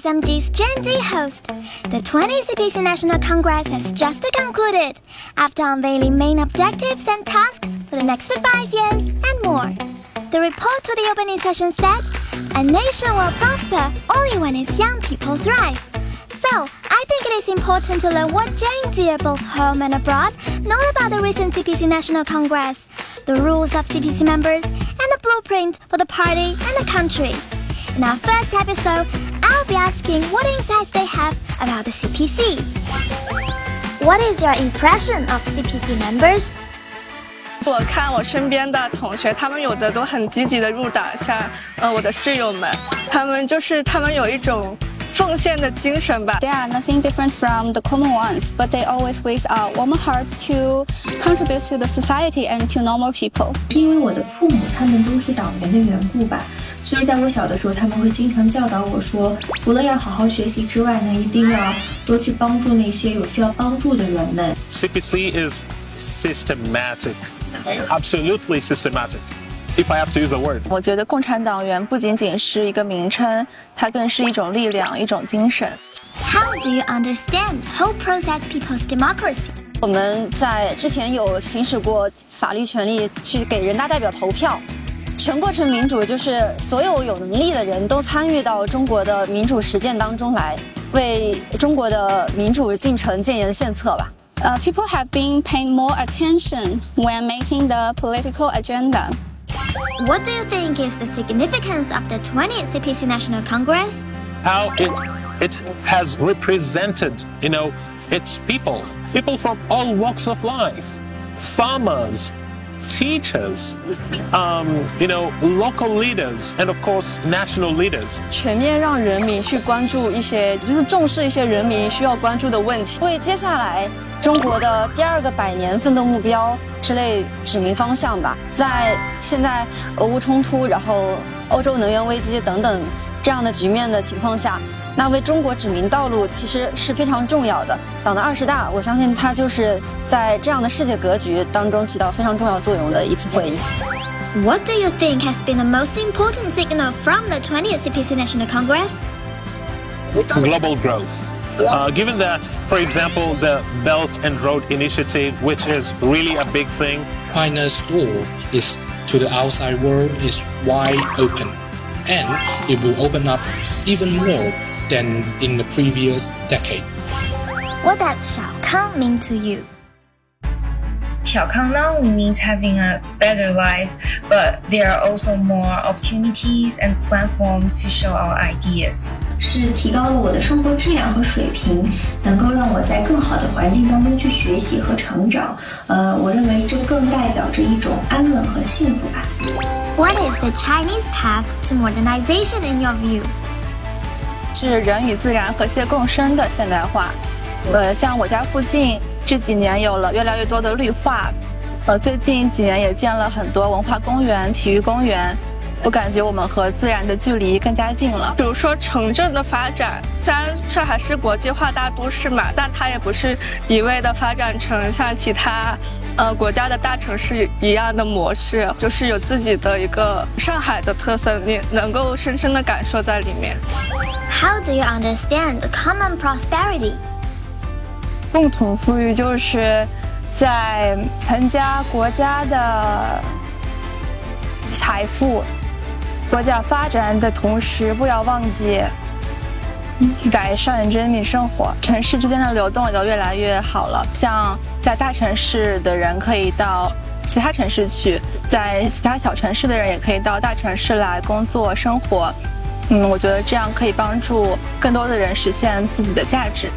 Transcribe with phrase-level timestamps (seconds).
[0.00, 1.44] SMG's Gen Z host.
[1.90, 4.98] The 20th CPC National Congress has just concluded
[5.36, 9.68] after unveiling main objectives and tasks for the next five years and more.
[10.30, 12.00] The report to the opening session said,
[12.56, 15.78] a nation will prosper only when its young people thrive.
[16.30, 20.34] So, I think it is important to learn what Gen Z, both home and abroad,
[20.62, 22.88] know about the recent CPC National Congress,
[23.26, 27.34] the rules of CPC members, and the blueprint for the party and the country.
[27.96, 29.06] In our first episode,
[29.69, 32.59] be asking what insights they have about the CPC.
[34.01, 36.51] What is your impression of CPC members?
[37.65, 42.71] 我看我身边的同学，他们有的都很积极的入党，像呃我的室友们，
[43.09, 44.77] 他们就是他们有一种
[45.13, 46.37] 奉献的精神吧。
[46.41, 50.27] They are nothing different from the common ones, but they always with a warm heart
[50.47, 50.85] to
[51.19, 53.53] contribute to the society and to normal people.
[53.71, 56.43] 是因为我的父母他们都是党员的缘故吧，
[56.82, 61.72] 所以在我小的时候，他们会经常教导我说，除了要好好学习之外呢，一定要
[62.04, 64.56] 多去帮助那些有需要帮助的人们。
[64.70, 65.62] CPC is
[65.96, 67.14] systematic,
[67.88, 69.20] absolutely systematic.
[69.76, 70.62] If I have to use a word.
[70.68, 73.46] 我觉得共产党员不仅仅是一个名称，
[73.76, 75.70] 它更是一种力量，一种精神。
[76.20, 79.36] How do you understand whole process people's democracy?
[79.80, 84.60] 我们在之前有行使过法律权利去给人大代表投票，
[85.17, 90.55] 全过程民主就是所有有能力的人都参与到中国的民主实践当中来，
[90.91, 94.11] 为中国的民主进程建言献策吧。
[94.41, 99.09] Uh, people have been paying more attention when making the political agenda.
[100.07, 104.05] What do you think is the significance of the 20th CPC National Congress?
[104.43, 104.91] How it
[105.39, 107.71] it has represented, you know,
[108.11, 110.85] its people, people from all walks of life,
[111.39, 112.33] farmers,
[112.90, 113.74] teachers,
[114.32, 114.66] um,
[114.98, 118.18] you know, local leaders, and of course national leaders.
[118.30, 122.98] 全面让人民去关注一些，就是重视一些人民需要关注的问题。
[123.00, 123.88] 为接下来
[124.20, 128.36] 中国的第二个百年奋斗目标之类指明方向吧。
[128.52, 129.64] 在现在
[129.96, 131.14] 俄乌冲突，然后
[131.48, 132.82] 欧洲能源危机等等
[133.21, 134.59] 这样的局面的情况下，
[134.95, 137.77] 那为中国指明道路其实是非常重要的。
[138.03, 143.57] 党的二十大，我相信它就是在这样的世界格局当中起到非常重要作用的一次会议。
[144.43, 148.47] What do you think has been the most important signal from the 20th CPC National
[148.47, 148.91] Congress?
[150.23, 151.03] global growth.
[151.57, 156.67] Uh, given that, for example, the Belt and Road Initiative, which is really a big
[156.77, 158.77] thing, China's door is
[159.07, 161.49] to the outside world is wide open,
[162.08, 162.28] and
[162.70, 163.40] it will open up
[163.86, 164.52] even more
[164.88, 166.82] than in the previous decade.
[167.84, 169.64] What does Xiaokang mean to you?
[171.29, 173.89] Xiaokang not only means having a better life,
[174.29, 179.17] but there are also more opportunities and platforms to show our ideas.
[179.39, 181.83] 是提高了我的生活质量和水平，
[182.23, 185.57] 能够让我在更好的环境当中去学习和成长。
[185.87, 189.23] 呃，我认为这更代表着一种安稳和幸福吧。
[189.97, 193.21] What is the Chinese path to modernization in your view?
[194.53, 197.09] 是人与自然和谐共生的现代化。
[197.73, 201.32] 呃，像我家附近 这几年有了越来越多的绿化，
[201.86, 205.36] 呃，最近几年也建了很多文化公园、体育公园。
[205.84, 208.34] 我感觉我们和自然的距离更加近了。
[208.36, 213.38] 比如说城镇的发展，虽然上海是国际化大都市嘛，但它也不是
[213.68, 215.78] 一味的发展成像其他
[216.16, 223.56] 呃国家的大城市一样的模式，就是有自己的一个上海的特色，你能够深深的感受在里面。
[224.42, 226.94] How do you understand common prosperity?
[228.32, 229.86] 共同富裕就是
[230.34, 233.20] 在增加国家的
[234.72, 235.42] 财富、
[236.30, 238.80] 国家发展的同时，不要忘记
[240.30, 241.74] 改善人民生活。
[241.82, 244.06] 城市之间的流动也都越来越好了。
[244.14, 246.92] 像在大城市的人可以到
[247.26, 252.32] 其他城市去，在其他小城市的人也可以到大城市来工作生活。
[252.90, 256.70] 嗯，我觉得这样可以帮助更多的人实现自己的价值。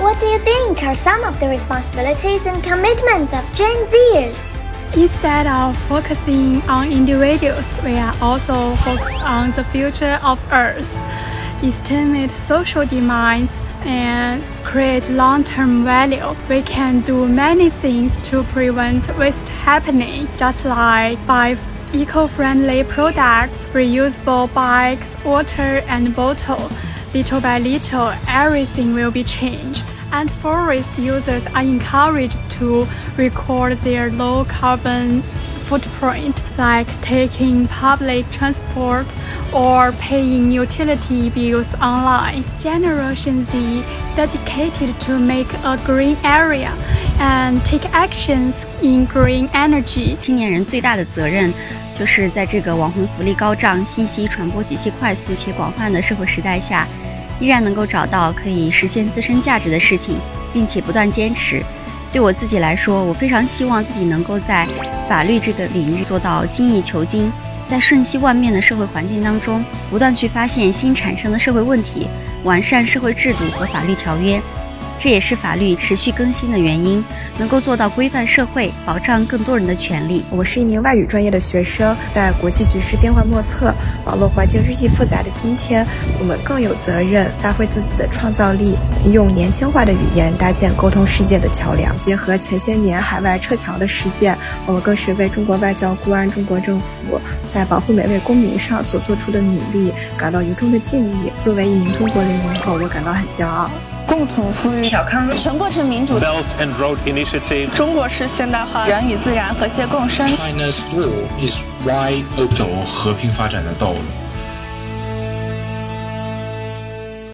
[0.00, 4.50] What do you think are some of the responsibilities and commitments of Gen Zers?
[4.96, 10.90] Instead of focusing on individuals, we are also focused on the future of Earth,
[11.62, 13.52] estimate social demands,
[13.82, 16.34] and create long-term value.
[16.48, 21.58] We can do many things to prevent waste happening, just like buy
[21.92, 26.70] eco-friendly products, reusable bags, water, and bottle.
[27.12, 34.09] Little by little, everything will be changed And forest users are encouraged to record their
[34.11, 35.23] low carbon
[35.67, 39.07] footprint, like taking public transport
[39.51, 42.43] or paying utility bills online.
[42.59, 43.83] Generation Z
[44.15, 46.71] dedicated to make a green area
[47.19, 50.15] and take actions in green energy.
[50.21, 51.51] 青年人最大的责任，
[51.97, 56.87] 就是在这个网红福利高涨、信息传播极其快速且广泛的社会时代下，
[57.40, 60.16] 依然能够找到可以实现自身价值的事情，
[60.52, 61.62] 并且不断坚持。
[62.12, 64.66] 对我自己来说，我非常希望自己能够在
[65.08, 67.32] 法律这个领域做到精益求精，
[67.68, 72.06] 在瞬息万变的社会环境当中，不断去发现新产生的社会问题，
[72.44, 74.40] 完善社会制度和法律条约。
[75.00, 77.02] 这也是法律持续更新的原因，
[77.38, 80.22] 能够做到规范社会，保障更多人的权利。
[80.28, 83.74] 我是一名外语专业的学生，在国际局势变幻莫测、
[84.04, 85.86] 网络环境日益复杂的今天，
[86.18, 88.76] 我们更有责任发挥自己的创造力，
[89.10, 91.98] 用年轻化的语言搭建沟通世界的桥梁。
[92.02, 94.36] 结合前些年海外撤侨的实践，
[94.66, 97.18] 我们更是为中国外交官、中国政府
[97.50, 101.32] 在保护每位公民上所做出的努力感到由衷的敬意。
[101.40, 103.70] 作为一名中国零零后，我感到很骄傲。
[104.10, 106.18] 共同富裕，小康全过程民主。
[106.18, 110.26] Belt and Road Initiative，中国式现代化，人与自然和谐共生。
[110.26, 112.48] China's rule is wide open.
[112.48, 113.98] 走和平发展的道路。